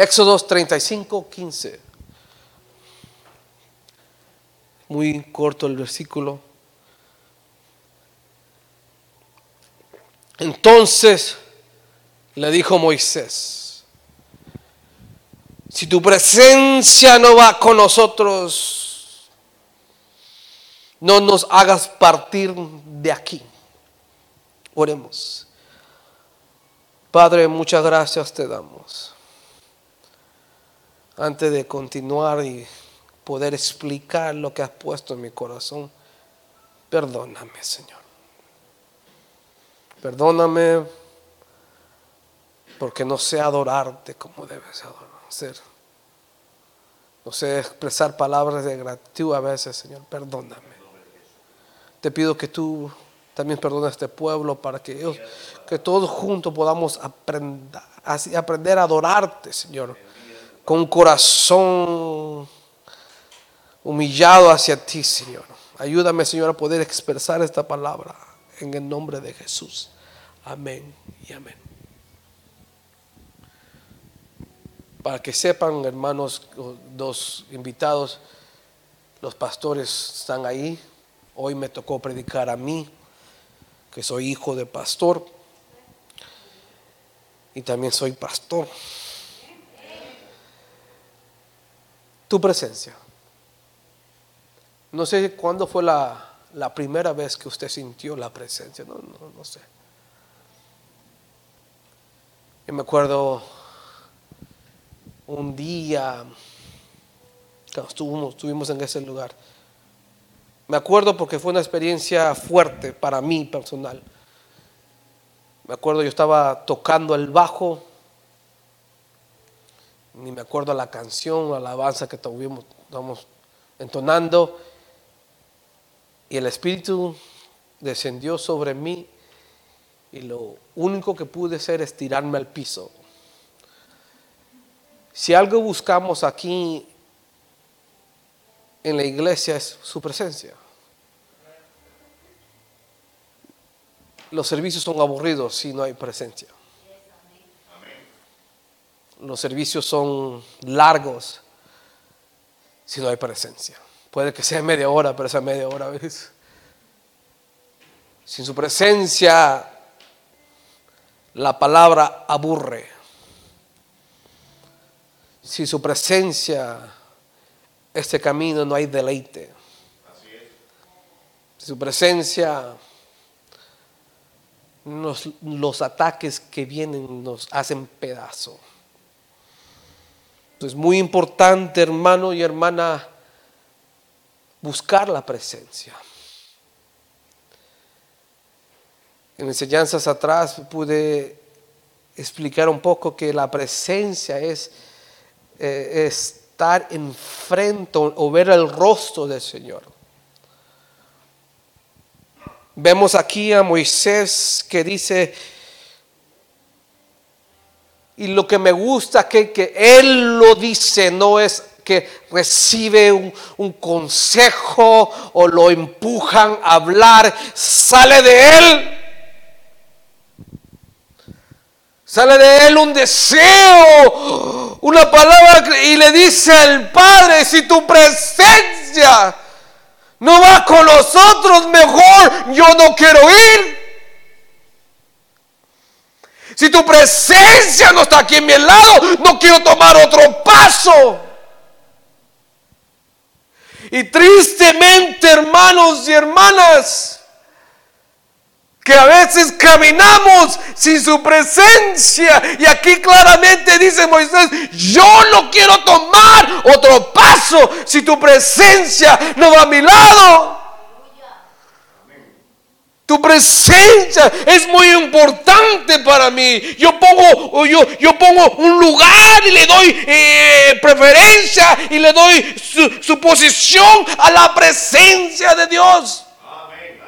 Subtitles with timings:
[0.00, 1.80] Éxodo 35, 15.
[4.88, 6.40] Muy corto el versículo.
[10.38, 11.36] Entonces
[12.34, 13.84] le dijo Moisés,
[15.68, 19.28] si tu presencia no va con nosotros,
[20.98, 23.42] no nos hagas partir de aquí.
[24.72, 25.46] Oremos.
[27.10, 29.19] Padre, muchas gracias te damos.
[31.20, 32.66] Antes de continuar y
[33.24, 35.90] poder explicar lo que has puesto en mi corazón,
[36.88, 38.00] perdóname, Señor.
[40.00, 40.82] Perdóname
[42.78, 44.82] porque no sé adorarte como debes
[45.28, 45.54] ser.
[47.22, 50.02] No sé expresar palabras de gratitud a veces, Señor.
[50.08, 50.80] Perdóname.
[52.00, 52.90] Te pido que tú
[53.34, 59.94] también perdones a este pueblo para que todos juntos podamos aprender a adorarte, Señor,
[60.64, 62.48] con un corazón
[63.82, 65.44] humillado hacia ti, Señor.
[65.78, 68.14] Ayúdame, Señor, a poder expresar esta palabra
[68.60, 69.90] en el nombre de Jesús.
[70.44, 70.94] Amén
[71.26, 71.56] y amén.
[75.02, 76.48] Para que sepan, hermanos,
[76.94, 78.18] dos invitados,
[79.22, 80.78] los pastores están ahí.
[81.34, 82.88] Hoy me tocó predicar a mí,
[83.90, 85.24] que soy hijo de pastor.
[87.54, 88.68] Y también soy pastor.
[92.30, 92.94] Tu presencia.
[94.92, 99.32] No sé cuándo fue la, la primera vez que usted sintió la presencia, no, no,
[99.36, 99.58] no sé.
[102.68, 103.42] Yo me acuerdo
[105.26, 106.24] un día
[107.74, 109.32] cuando estuvimos, en ese lugar.
[110.68, 114.00] Me acuerdo porque fue una experiencia fuerte para mí personal.
[115.66, 117.82] Me acuerdo yo estaba tocando el bajo,
[120.20, 122.64] ni me acuerdo la canción, la alabanza que tuvimos,
[123.78, 124.60] entonando
[126.28, 127.16] y el Espíritu
[127.80, 129.06] descendió sobre mí
[130.12, 132.90] y lo único que pude hacer es tirarme al piso.
[135.12, 136.86] Si algo buscamos aquí
[138.82, 140.54] en la iglesia es su presencia.
[144.30, 146.48] Los servicios son aburridos si no hay presencia.
[149.20, 151.40] Los servicios son largos
[152.84, 153.76] si no hay presencia.
[154.10, 156.32] Puede que sea media hora, pero esa media hora veces.
[158.24, 159.68] Sin su presencia,
[161.34, 162.88] la palabra aburre.
[165.42, 166.92] Sin su presencia,
[167.94, 169.52] este camino no hay deleite.
[171.58, 172.74] Sin su presencia,
[174.84, 178.58] los ataques que vienen nos hacen pedazo.
[180.60, 183.08] Es muy importante, hermano y hermana,
[184.60, 185.94] buscar la presencia.
[189.38, 191.40] En enseñanzas atrás pude
[192.14, 194.70] explicar un poco que la presencia es
[195.58, 199.82] eh, estar enfrente o ver el rostro del Señor.
[202.74, 205.34] Vemos aquí a Moisés que dice,
[208.20, 213.72] y lo que me gusta que, que él lo dice, no es que recibe un,
[213.80, 218.98] consejo o lo empujan a hablar, sale de él.
[222.04, 229.34] Sale de él un deseo, una palabra y le dice al Padre, si tu presencia
[230.18, 233.89] no va con nosotros, mejor yo no quiero ir.
[236.60, 241.18] Si tu presencia no está aquí en mi lado, no quiero tomar otro paso.
[243.90, 247.20] Y tristemente, hermanos y hermanas,
[248.84, 252.42] que a veces caminamos sin su presencia.
[252.58, 259.50] Y aquí claramente dice Moisés, yo no quiero tomar otro paso si tu presencia no
[259.50, 260.59] va a mi lado.
[263.10, 266.62] Tu presencia es muy importante para mí.
[266.78, 272.54] Yo pongo, yo, pongo un lugar y le doy eh, preferencia y le doy
[273.02, 276.24] su, posición a la presencia de Dios.
[276.48, 277.00] Amén,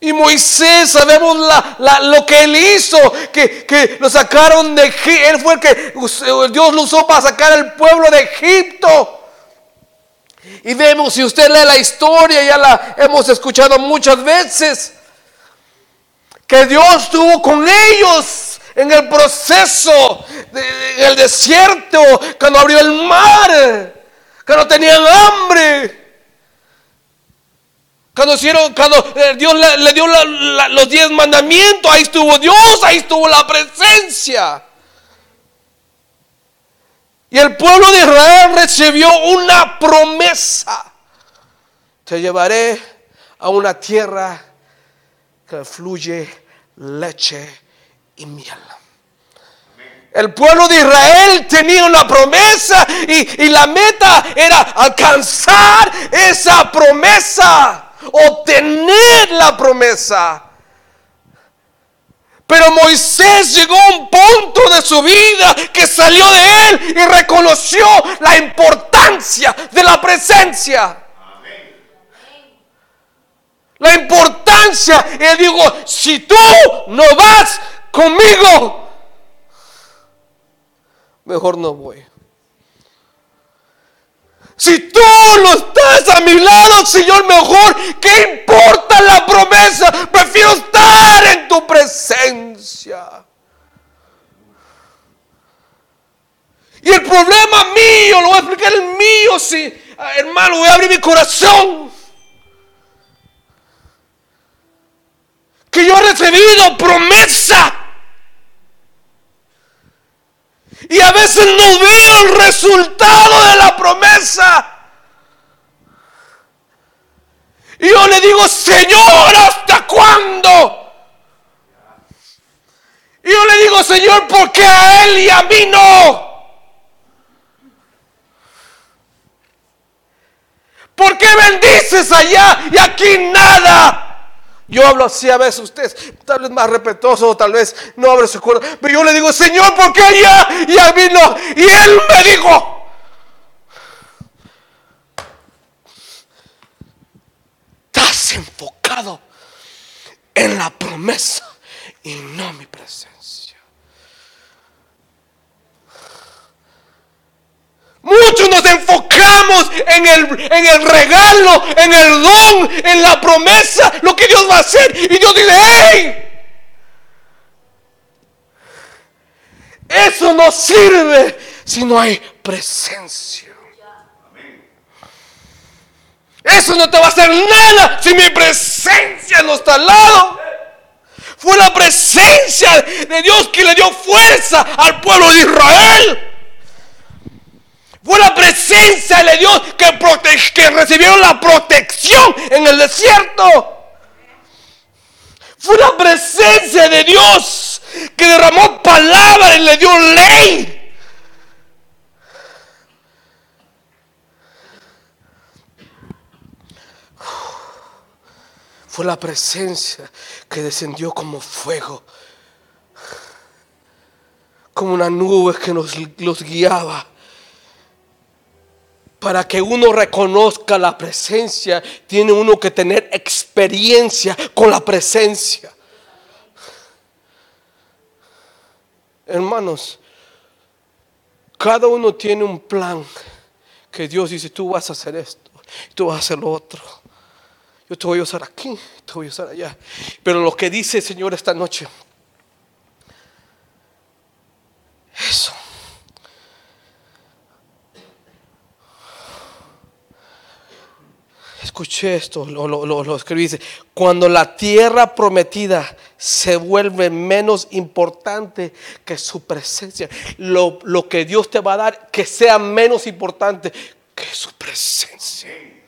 [0.00, 1.36] Y Moisés, sabemos
[2.00, 2.98] lo que él hizo,
[3.32, 5.28] que, que, lo sacaron de Egipto.
[5.28, 5.94] Él fue el que
[6.50, 9.19] Dios lo usó para sacar al pueblo de Egipto.
[10.64, 14.94] Y vemos, si usted lee la historia, ya la hemos escuchado muchas veces,
[16.46, 22.00] que Dios estuvo con ellos en el proceso, en el desierto,
[22.38, 23.94] cuando abrió el mar,
[24.46, 26.00] cuando tenían hambre.
[28.14, 33.28] Cuando, hicieron, cuando eh, Dios le, dio los diez mandamientos, ahí estuvo Dios, ahí estuvo
[33.28, 34.62] la presencia.
[37.30, 40.92] Y el pueblo de Israel recibió una promesa.
[42.04, 42.80] Te llevaré
[43.38, 44.42] a una tierra
[45.48, 46.28] que fluye
[46.76, 47.60] leche
[48.16, 48.58] y miel.
[50.12, 57.92] El pueblo de Israel tenía una promesa y, y, la meta era alcanzar esa promesa,
[58.10, 60.49] obtener la promesa.
[62.50, 67.86] Pero Moisés llegó a un punto de su vida que salió de él y reconoció
[68.18, 71.00] la importancia de la presencia.
[73.78, 75.06] La importancia.
[75.14, 76.34] Y digo, si tú
[76.88, 77.60] no vas
[77.92, 78.88] conmigo,
[81.26, 82.04] mejor no voy.
[84.60, 85.00] Si tú
[85.42, 89.90] no estás a mi lado, Señor, mejor, ¿qué importa la promesa?
[90.12, 93.24] Prefiero estar en tu presencia.
[96.82, 99.82] Y el problema mío, lo voy a explicar el mío, si,
[100.18, 101.90] hermano, voy a abrir mi corazón.
[105.70, 107.80] Que yo he recibido promesa.
[110.90, 113.29] Y a veces no veo el resultado
[117.78, 120.92] Y yo le digo, Señor, ¿hasta cuándo?
[123.24, 126.30] Y yo le digo, Señor, ¿por qué a Él y a mí no?
[130.94, 134.06] ¿Por qué bendices allá y aquí nada?
[134.68, 138.40] Yo hablo así a veces, usted tal vez más respetuoso, tal vez no abre su
[138.40, 138.78] corazón.
[138.80, 141.36] Pero yo le digo, Señor, ¿por qué allá y a mí no?
[141.56, 142.79] Y Él me dijo,
[148.34, 149.20] enfocado
[150.34, 151.48] en la promesa
[152.02, 153.56] y no mi presencia.
[158.02, 164.16] Muchos nos enfocamos en el, en el regalo, en el don, en la promesa, lo
[164.16, 164.96] que Dios va a hacer.
[164.96, 166.30] Y Dios dice, ¡hey!
[169.88, 173.52] Eso no sirve si no hay presencia.
[176.56, 180.40] Eso no te va a hacer nada si mi presencia no está al lado.
[181.36, 186.30] Fue la presencia de Dios que le dio fuerza al pueblo de Israel.
[188.04, 193.76] Fue la presencia de Dios que, recibieron la protección en el desierto.
[195.58, 197.82] Fue la presencia de Dios
[198.16, 200.79] que derramó palabra y le dio ley.
[208.90, 210.10] Fue la presencia
[210.48, 212.02] que descendió como fuego,
[214.74, 217.06] como una nube que nos los guiaba
[219.20, 225.72] para que uno reconozca la presencia, tiene uno que tener experiencia con la presencia.
[229.24, 230.00] Hermanos,
[231.56, 233.06] cada uno tiene un plan
[233.88, 235.48] que Dios dice, tú vas a hacer esto,
[235.94, 236.99] tú vas a hacer lo otro.
[237.90, 239.76] Yo te voy a usar aquí, te voy a usar allá.
[240.22, 241.88] Pero lo que dice el Señor esta noche,
[245.28, 245.52] eso
[251.62, 253.60] escuché esto, lo, lo, escribí, dice,
[253.94, 258.72] cuando la tierra prometida se vuelve menos importante
[259.04, 263.72] que su presencia, lo, lo que Dios te va a dar, que sea menos importante
[264.14, 265.79] que su presencia.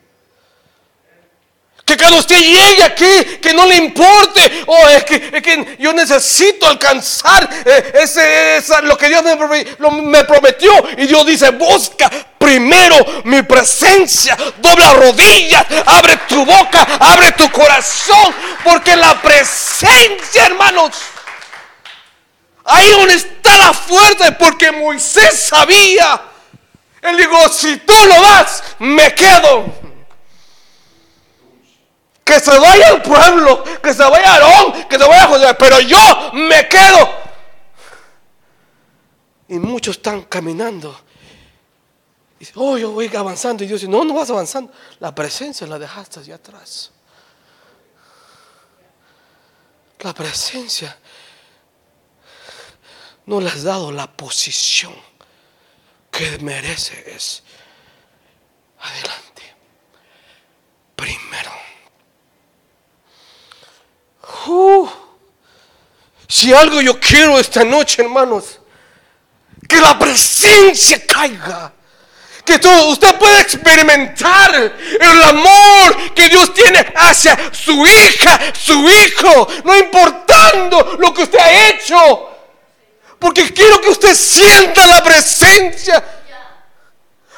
[1.85, 5.93] Que cuando usted llegue aquí, que no le importe, oh, es que, es que yo
[5.93, 10.73] necesito alcanzar eh, ese, lo que Dios me, prometió.
[10.97, 12.09] Y Dios dice, busca
[12.39, 20.93] primero mi presencia, dobla rodillas, abre tu boca, abre tu corazón, porque la presencia, hermanos,
[22.65, 26.23] ahí donde está la fuerza, porque Moisés sabía.
[27.03, 29.92] Él dijo, si tú lo vas, me quedo.
[32.25, 36.33] Que se vaya el pueblo, que se vaya Aarón, que se vaya José, pero yo
[36.35, 37.23] me quedo.
[39.49, 40.99] Y muchos están caminando.
[42.37, 43.65] Y dicen, oh, yo voy avanzando.
[43.65, 44.73] Y Dios dice, no, no vas avanzando.
[45.01, 46.93] La presencia la dejaste allá atrás.
[50.03, 50.97] la presencia
[53.27, 54.95] no le has dado la posición
[56.11, 57.05] que merece.
[57.15, 57.43] Es
[58.81, 59.43] adelante.
[60.97, 61.53] Primero.
[64.47, 64.89] Uh,
[66.29, 68.59] si algo yo quiero esta noche, hermanos,
[69.69, 71.73] que la presencia caiga.
[72.45, 79.49] Que todo, usted puede experimentar el amor que Dios tiene hacia su hija, su hijo,
[79.65, 82.31] no importando lo que usted ha hecho.
[83.19, 86.03] Porque quiero que usted sienta la presencia.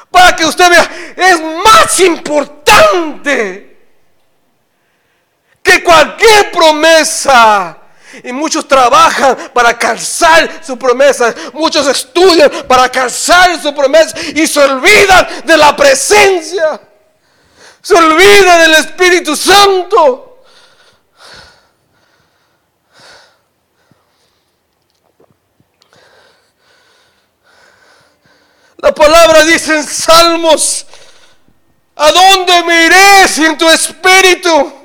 [0.09, 3.64] Para que usted vea, es más importante
[5.65, 7.79] que cualquier promesa.
[8.23, 11.33] Y muchos trabajan para alcanzar su promesa.
[11.51, 14.15] Muchos estudian para alcanzar su promesa.
[14.35, 16.79] Y se olvidan de la presencia.
[17.81, 20.43] Se olvidan del Espíritu Santo.
[28.77, 30.85] La palabra dice en Salmos,
[31.95, 34.84] ¿a dónde me iré sin tu espíritu?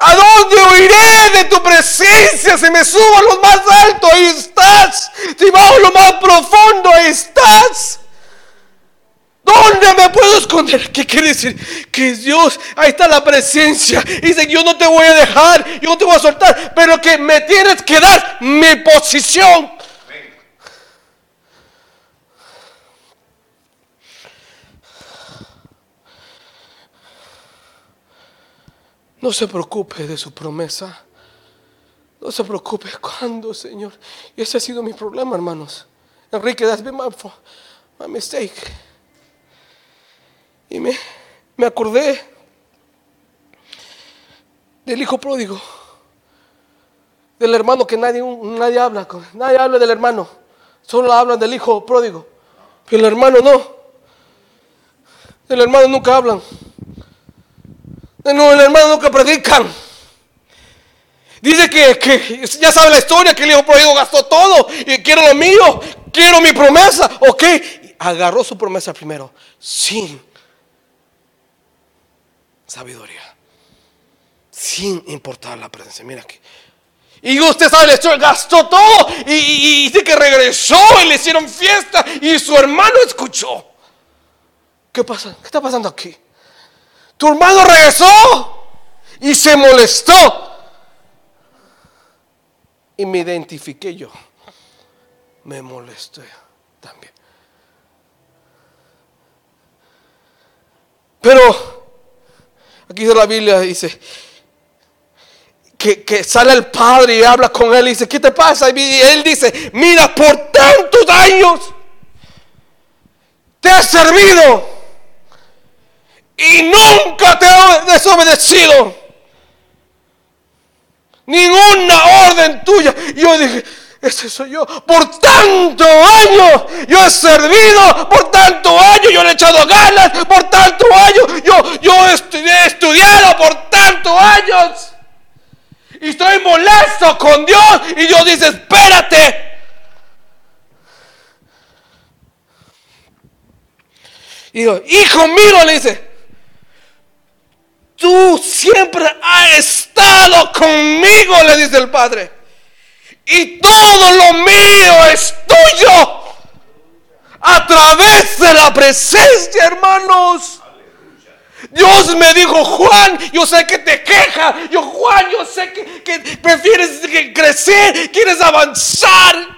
[0.00, 2.56] ¿A dónde oiré de tu presencia?
[2.56, 5.10] Si me subo a lo más alto, ahí estás.
[5.36, 7.98] Si bajo lo más profundo, ahí estás.
[9.42, 10.92] ¿Dónde me puedo esconder?
[10.92, 11.88] ¿Qué quiere decir?
[11.90, 14.00] Que Dios, ahí está la presencia.
[14.22, 17.18] Dice, yo no te voy a dejar, yo no te voy a soltar, pero que
[17.18, 19.77] me tienes que dar mi posición.
[29.20, 31.04] No se preocupe de su promesa.
[32.20, 33.92] No se preocupe cuándo, Señor.
[34.36, 35.86] Y ese ha sido mi problema, hermanos.
[36.30, 37.08] Enrique, that's been my,
[37.98, 38.52] my mistake.
[40.68, 40.96] Y me,
[41.56, 42.20] me acordé
[44.84, 45.60] del hijo pródigo.
[47.38, 49.06] Del hermano que nadie, nadie habla.
[49.06, 50.28] Con, nadie habla del hermano.
[50.82, 52.26] Solo hablan del hijo pródigo.
[52.88, 53.78] Pero el hermano no.
[55.48, 56.42] El hermano nunca hablan.
[58.34, 59.72] No, el hermano nunca predican.
[61.40, 65.34] Dice que, ya sabe la historia, que el hijo pródigo gastó todo y quiero lo
[65.34, 65.80] mío,
[66.12, 67.08] quiero mi promesa.
[67.20, 67.44] Ok,
[67.98, 70.20] agarró su promesa primero, sin
[72.66, 73.22] sabiduría,
[74.50, 76.04] sin importar la presencia.
[76.04, 76.38] Mira aquí.
[77.22, 81.48] Y usted sabe la historia, gastó todo y, y dice que regresó y le hicieron
[81.48, 83.64] fiesta y su hermano escuchó.
[84.92, 85.36] ¿Qué pasa?
[85.40, 86.16] ¿Qué está pasando aquí?
[87.18, 88.68] Tu hermano regresó
[89.20, 90.14] y se molestó.
[92.96, 94.08] Y me identifiqué yo.
[95.44, 96.22] Me molesté
[96.80, 97.12] también.
[101.20, 101.84] Pero
[102.88, 104.00] aquí de la Biblia dice
[105.76, 108.70] que, que, sale el padre y habla con él y dice, ¿qué te pasa?
[108.70, 111.74] Y él dice, mira, por tantos años
[113.60, 114.77] te has servido
[116.38, 118.96] y nunca te he desobedecido.
[121.26, 122.94] Ninguna orden tuya.
[123.14, 123.64] Yo dije,
[124.00, 124.64] ese soy yo.
[124.64, 130.86] Por tanto años yo he servido, por tanto años yo he echado ganas, por tanto
[130.94, 134.92] años yo, yo he estudiado, por tantos años.
[136.00, 139.44] Y estoy molesto con Dios y Dios dice, espérate.
[144.52, 146.07] Y digo, hijo mío, le dice,
[147.98, 152.30] tú siempre has estado conmigo, le dice el Padre.
[153.26, 156.22] Y todo lo mío es tuyo.
[157.40, 160.60] A través de la presencia, hermanos.
[161.70, 164.54] Dios me dijo, Juan, yo sé que te queja.
[164.70, 167.00] Yo, Juan, yo sé que, que prefieres
[167.34, 169.57] crecer, quieres avanzar.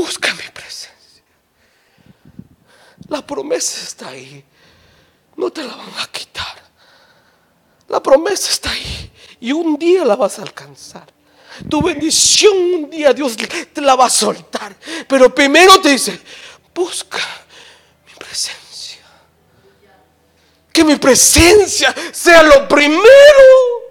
[0.00, 1.22] Busca mi presencia.
[3.08, 4.42] La promesa está ahí.
[5.36, 6.56] No te la van a quitar.
[7.86, 9.12] La promesa está ahí.
[9.40, 11.06] Y un día la vas a alcanzar.
[11.68, 14.74] Tu bendición un día Dios te la va a soltar.
[15.06, 16.18] Pero primero te dice,
[16.74, 17.18] busca
[18.06, 19.02] mi presencia.
[20.72, 23.89] Que mi presencia sea lo primero.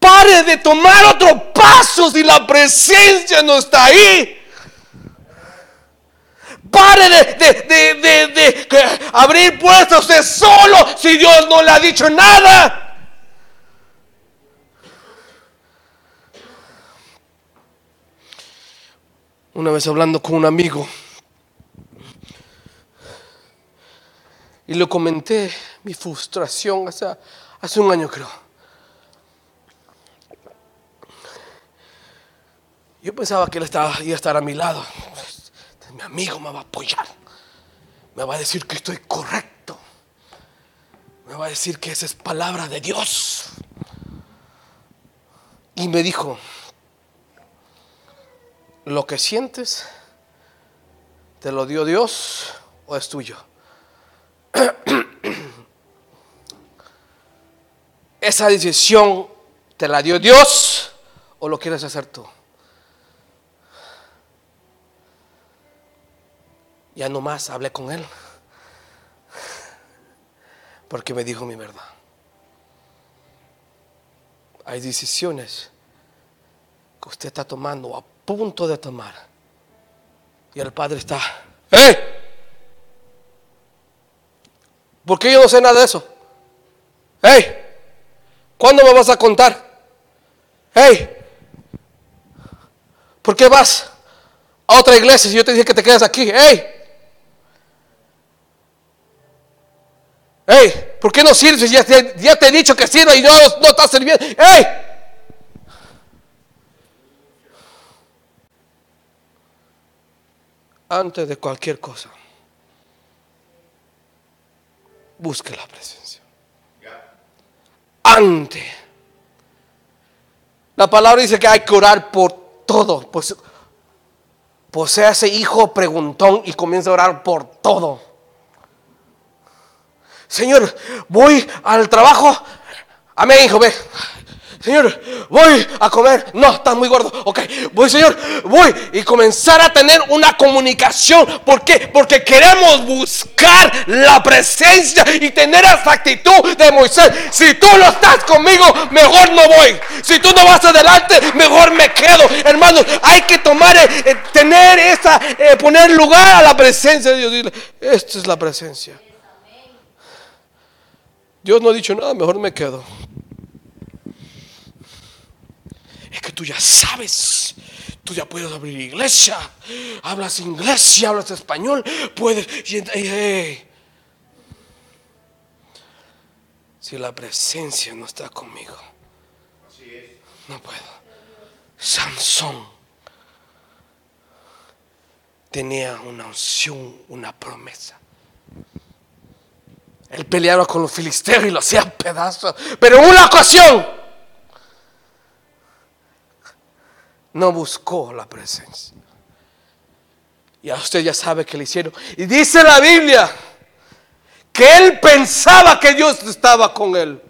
[0.00, 4.38] Pare de tomar otro paso si la presencia no está ahí.
[6.70, 8.68] Pare de, de,
[9.12, 12.86] abrir puertas usted solo si Dios no le ha dicho nada.
[19.52, 20.88] Una vez hablando con un amigo,
[24.66, 25.52] y le comenté
[25.82, 27.04] mi frustración hace,
[27.60, 28.49] hace un año creo.
[33.02, 34.84] Yo pensaba que él estaba, iba a estar a mi lado.
[35.94, 37.06] Mi amigo me va a apoyar.
[38.14, 39.78] Me va a decir que estoy correcto.
[41.26, 43.46] Me va a decir que esa es palabra de Dios.
[45.74, 46.38] Y me dijo,
[48.84, 49.86] lo que sientes,
[51.38, 52.52] ¿te lo dio Dios
[52.86, 53.36] o es tuyo?
[58.20, 59.28] Esa decisión
[59.78, 60.92] te la dio Dios
[61.38, 62.26] o lo quieres hacer tú.
[66.94, 68.04] Ya no más hablé con él
[70.90, 71.84] porque me dijo mi verdad.
[74.64, 75.70] Hay decisiones
[77.00, 79.14] que usted está tomando a punto de tomar
[80.52, 81.20] y el Padre está,
[81.70, 81.96] ¡eh!
[85.06, 86.04] ¿Por qué yo no sé nada de eso?
[87.22, 87.56] ¡Hey!
[88.58, 89.80] ¿Cuándo me vas a contar?
[90.74, 91.08] ¡Hey!
[93.22, 93.88] ¿Por qué vas
[94.66, 96.32] a otra iglesia si yo te dije que te quedes aquí?
[96.34, 96.79] ¡Hey!
[100.52, 100.96] ¡Hey!
[101.00, 101.70] ¿Por qué no sirves?
[101.70, 103.30] Ya te, he dicho que sirva y no,
[103.60, 104.24] no estás sirviendo.
[104.36, 104.66] ¡Hey!
[110.88, 112.10] Antes de cualquier cosa
[115.20, 116.20] busque la presencia.
[118.02, 118.64] Ante.
[120.74, 122.32] La palabra dice que hay que orar por
[122.66, 123.10] todo.
[123.10, 123.36] Pues,
[124.70, 128.09] pues ese hijo preguntón y comienza a orar por todo.
[130.30, 130.72] Señor,
[131.08, 132.40] voy al trabajo.
[133.16, 133.74] Amén, hijo, ve.
[134.62, 136.26] Señor, voy a comer.
[136.34, 137.10] No, estás muy gordo.
[137.24, 137.40] Ok,
[137.72, 138.72] voy, Señor, voy.
[138.92, 141.26] Y comenzar a tener una comunicación.
[141.44, 141.90] ¿Por qué?
[141.92, 147.10] Porque queremos buscar la presencia y tener esa actitud de Moisés.
[147.32, 149.80] Si tú no estás conmigo, mejor no voy.
[150.02, 152.28] Si tú no vas adelante, mejor me quedo.
[152.44, 157.28] Hermanos, hay que tomar, eh, eh, tener esa, eh, poner lugar a la presencia de
[157.28, 157.52] Dios.
[157.80, 158.94] Esta es la presencia.
[161.42, 162.84] Dios no ha dicho nada, mejor me quedo
[166.10, 167.54] es que tú ya sabes.
[168.04, 169.38] Tú ya puedes abrir iglesia.
[170.02, 171.84] Hablas inglés y hablas español.
[172.16, 172.46] Puedes.
[176.80, 178.76] Si la presencia no está conmigo,
[180.48, 181.00] no puedo.
[181.78, 182.66] Sansón
[185.50, 187.99] tenía una unción, una promesa.
[190.10, 192.54] Él peleaba con los filisteos y lo hacía pedazos.
[192.80, 193.86] Pero en una ocasión
[197.32, 198.96] no buscó la presencia.
[200.62, 201.94] Y a usted ya sabe que le hicieron.
[202.16, 203.30] Y dice la Biblia
[204.52, 207.22] que él pensaba que Dios estaba con él.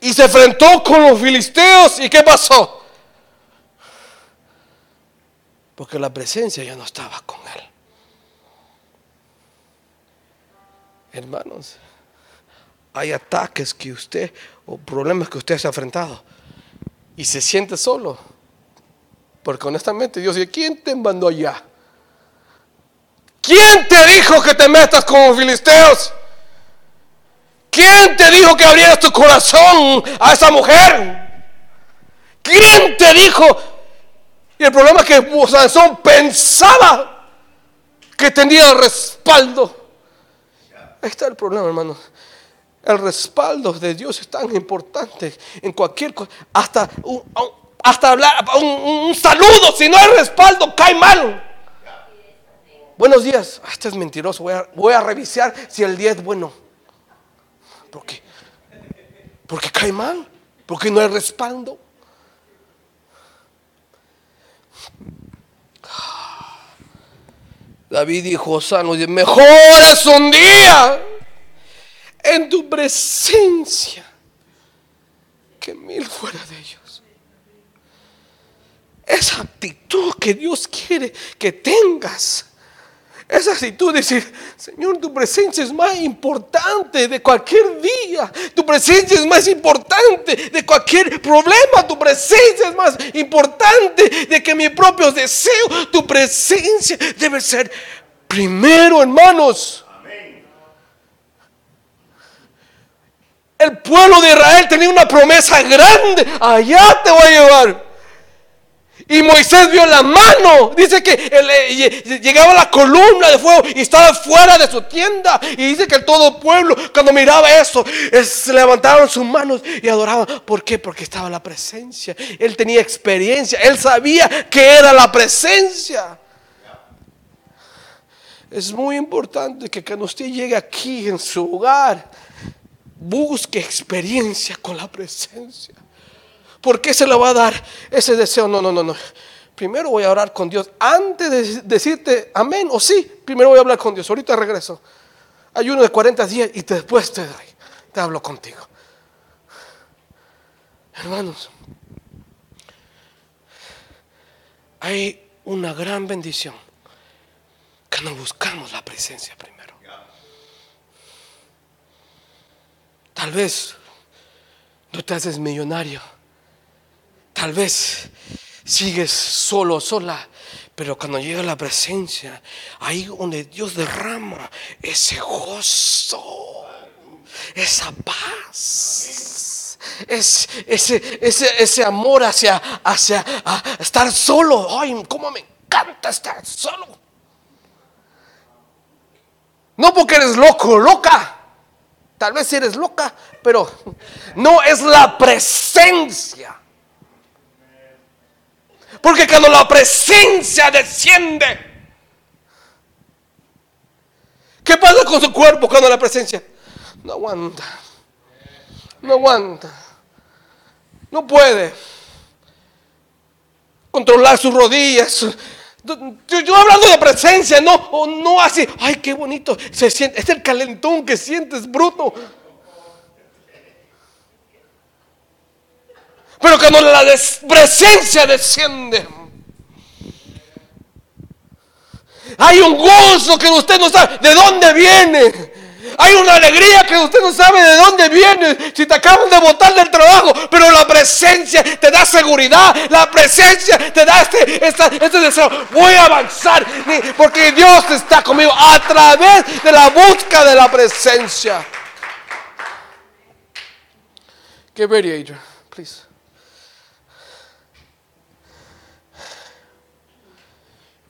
[0.00, 2.00] Y se enfrentó con los filisteos.
[2.00, 2.84] ¿Y qué pasó?
[5.76, 7.69] Porque la presencia ya no estaba con él.
[11.12, 11.76] Hermanos,
[12.92, 14.32] hay ataques que usted
[14.66, 16.22] o problemas que usted se ha enfrentado
[17.16, 18.18] y se siente solo.
[19.42, 21.62] Porque honestamente Dios dice, ¿quién te mandó allá?
[23.40, 26.12] ¿Quién te dijo que te metas con los filisteos?
[27.70, 31.44] ¿Quién te dijo que abrieras tu corazón a esa mujer?
[32.42, 33.44] ¿Quién te dijo?
[34.58, 37.28] Y el problema es que Sansón pensaba
[38.16, 39.79] que tenía respaldo.
[41.02, 41.96] Ahí está el problema, hermano.
[42.82, 46.30] El respaldo de Dios es tan importante en cualquier cosa.
[46.52, 46.88] Hasta
[47.82, 51.46] hasta hablar, un, saludo, si no hay respaldo, cae mal.
[52.96, 53.60] Buenos días.
[53.64, 54.42] Ah, este es mentiroso.
[54.42, 56.52] Voy a, voy a revisar si el día es bueno.
[57.90, 58.22] ¿Por qué?
[59.46, 60.28] Porque cae mal.
[60.66, 61.78] Porque no hay respaldo.
[67.90, 69.42] David dijo, sano, mejor
[69.92, 71.02] es un día
[72.22, 74.06] en tu presencia
[75.58, 77.02] que mil fuera de ellos.
[79.04, 82.46] Esa actitud que Dios quiere que tengas.
[83.30, 88.30] Esa actitud de decir, Señor, tu presencia es más importante de cualquier día.
[88.52, 91.86] Tu presencia es más importante de cualquier problema.
[91.86, 95.92] Tu presencia es más importante de que mis propios deseos.
[95.92, 97.70] Tu presencia debe ser
[98.26, 99.84] primero, hermanos.
[103.56, 106.26] El pueblo de Israel tenía una promesa grande.
[106.40, 107.89] Allá te voy a llevar.
[109.10, 110.70] Y Moisés vio la mano.
[110.76, 115.40] Dice que eh, llegaba la columna de fuego y estaba fuera de su tienda.
[115.42, 117.84] Y dice que todo el pueblo, cuando miraba eso,
[118.24, 120.28] se levantaron sus manos y adoraban.
[120.44, 120.78] ¿Por qué?
[120.78, 122.14] Porque estaba la presencia.
[122.38, 123.58] Él tenía experiencia.
[123.58, 126.16] Él sabía que era la presencia.
[128.48, 132.08] Es muy importante que cuando usted llegue aquí en su hogar,
[132.94, 135.74] busque experiencia con la presencia.
[136.60, 138.46] ¿Por qué se le va a dar ese deseo?
[138.46, 138.94] No, no, no, no.
[139.54, 140.70] Primero voy a orar con Dios.
[140.78, 144.08] Antes de decirte amén o sí, primero voy a hablar con Dios.
[144.08, 144.80] Ahorita regreso.
[145.54, 147.44] Hay uno de 40 días y después te doy.
[147.92, 148.68] Te hablo contigo.
[150.94, 151.50] Hermanos,
[154.80, 156.54] hay una gran bendición
[157.88, 159.60] que nos buscamos la presencia primero.
[163.14, 163.74] Tal vez
[164.92, 166.00] no te haces millonario
[167.40, 168.10] Tal vez
[168.66, 170.28] sigues solo, sola,
[170.74, 172.42] pero cuando llega la presencia,
[172.80, 174.50] ahí donde Dios derrama
[174.82, 176.66] ese gozo,
[177.54, 179.78] esa paz.
[180.06, 183.24] Es, ese, ese, ese amor hacia, hacia
[183.78, 184.78] estar solo.
[184.78, 186.88] Ay, cómo me encanta estar solo.
[189.78, 191.38] No porque eres loco, loca.
[192.18, 193.66] Tal vez eres loca, pero
[194.34, 196.59] no es la presencia.
[199.00, 201.46] Porque cuando la presencia desciende,
[204.62, 206.42] ¿qué pasa con su cuerpo cuando la presencia?
[207.02, 207.64] No aguanta.
[209.00, 209.72] No aguanta.
[211.10, 211.72] No puede
[213.90, 215.26] controlar sus rodillas.
[215.82, 218.68] Yo, hablando de presencia, no, no así.
[218.78, 219.56] Ay, qué bonito.
[219.70, 222.12] Se siente, es el calentón que sientes, bruto.
[226.40, 227.04] Pero cuando la
[227.48, 229.06] presencia desciende,
[232.38, 235.50] hay un gozo que usted no sabe de dónde viene.
[235.98, 238.72] Hay una alegría que usted no sabe de dónde viene.
[238.74, 242.74] Si te acaban de botar del trabajo, pero la presencia te da seguridad.
[242.88, 245.50] La presencia te da este, este deseo.
[245.70, 246.64] Voy a avanzar
[247.18, 251.66] porque Dios está conmigo a través de la búsqueda de la presencia.
[254.74, 256.09] Get ready, Adrian, please.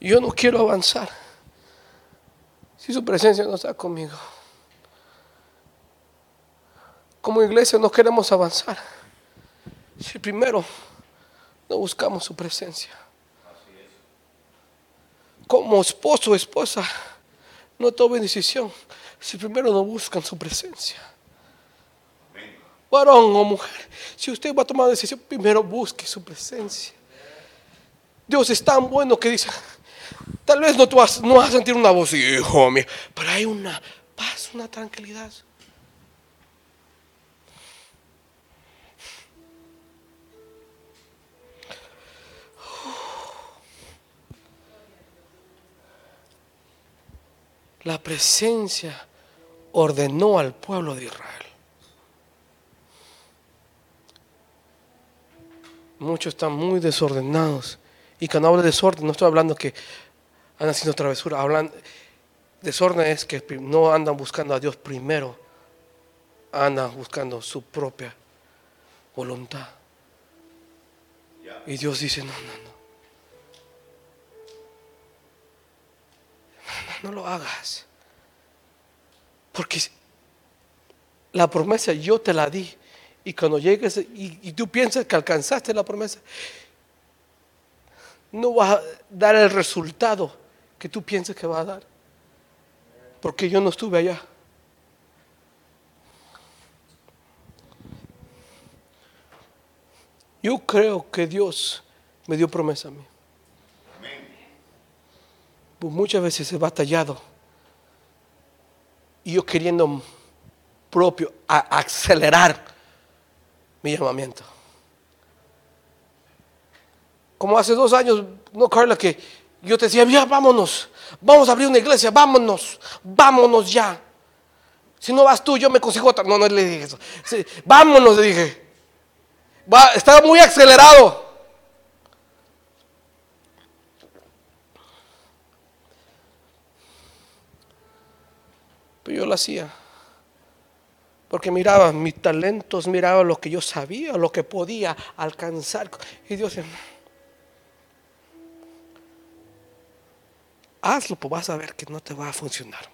[0.01, 1.11] Yo no quiero avanzar
[2.79, 4.17] si su presencia no está conmigo.
[7.21, 8.79] Como iglesia no queremos avanzar
[10.01, 10.65] si primero
[11.69, 12.91] no buscamos su presencia.
[15.47, 16.83] Como esposo o esposa,
[17.79, 18.73] no tomen decisión
[19.19, 20.99] si primero no buscan su presencia.
[22.91, 26.95] Varón o mujer, si usted va a tomar decisión, primero busque su presencia.
[28.27, 29.49] Dios es tan bueno que dice,
[30.45, 33.81] Tal vez no, tú no vas a sentir una voz, hijo mío, pero hay una
[34.17, 35.31] paz, una tranquilidad.
[47.85, 49.07] La presencia
[49.73, 51.47] ordenó al pueblo de Israel.
[55.99, 57.79] Muchos están muy desordenados.
[58.19, 59.73] Y cuando hablo de desorden, no estoy hablando que
[60.61, 61.41] andan haciendo travesura.
[61.41, 61.73] Hablan,
[62.61, 65.37] desorden es que no andan buscando a Dios primero,
[66.53, 68.15] andan buscando su propia
[69.17, 69.67] voluntad.
[71.67, 72.71] Y Dios dice, no, no, no.
[77.03, 77.87] No, lo hagas.
[79.53, 79.81] Porque
[81.33, 82.73] la promesa yo te la di.
[83.25, 86.21] Y cuando llegues y, y, tú piensas que alcanzaste la promesa,
[88.33, 90.40] no vas a dar el resultado
[90.81, 91.83] que tú pienses que va a dar.
[93.21, 94.21] Porque yo no estuve allá.
[100.43, 101.85] Yo creo que Dios
[102.27, 103.05] me dio promesa a mí.
[105.79, 107.21] Pues muchas veces he batallado.
[109.23, 110.03] Y yo queriendo
[110.89, 112.65] propio acelerar
[113.83, 114.43] mi llamamiento.
[117.37, 119.19] Como hace dos años, no Carla, que
[119.63, 120.89] yo te decía, ya vámonos,
[121.21, 124.01] vamos a abrir una iglesia, vámonos, vámonos ya.
[125.01, 126.23] Si no vas tú, yo me consigo otra.
[126.23, 126.99] No, no le dije eso.
[127.65, 128.63] vámonos, le dije.
[129.95, 131.25] estaba muy acelerado.
[139.03, 139.73] Pero yo lo hacía.
[141.29, 145.91] Porque miraba mis talentos, miraba lo que yo sabía, lo que podía alcanzar.
[146.29, 146.59] Y Dios,
[150.83, 152.89] hazlo, pues vas a ver que no te va a funcionar.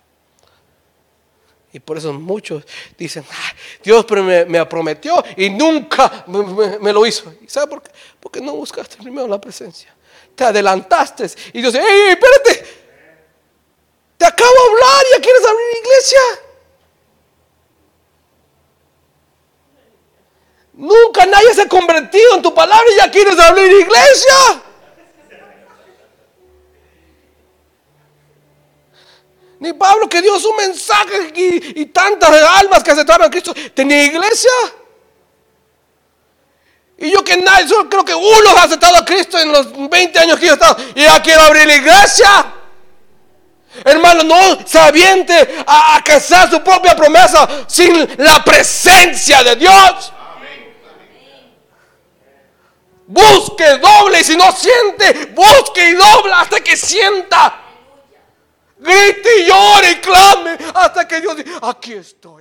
[1.72, 2.64] Y por eso muchos
[2.96, 7.34] dicen, "Ah, Dios me, me prometió y nunca me, lo hizo.
[7.42, 7.90] ¿Y sabe por qué?
[8.18, 9.94] Porque no buscaste primero la presencia.
[10.34, 12.76] Te adelantaste y Dios dice, ¡Ey, espérate!
[14.16, 16.20] Te acabo de hablar ya quieres abrir iglesia.
[20.72, 24.62] Nunca nadie se ha convertido en tu palabra y ya quieres abrir iglesia.
[29.58, 34.50] Ni Pablo que dio su mensaje y, tantas almas que aceptaron a Cristo tenía iglesia.
[36.98, 40.18] Y yo que nadie, solo creo que uno ha aceptado a Cristo en los 20
[40.18, 42.52] años que yo he estado y ya quiero abrir la iglesia.
[43.84, 50.12] Hermano, no se aviente a, a cazar su propia promesa sin la presencia de Dios.
[53.06, 57.65] Busque doble y si no siente, busque y dobla hasta que sienta.
[58.86, 62.35] Grite y llore y clame hasta que Dios diga, aquí estoy.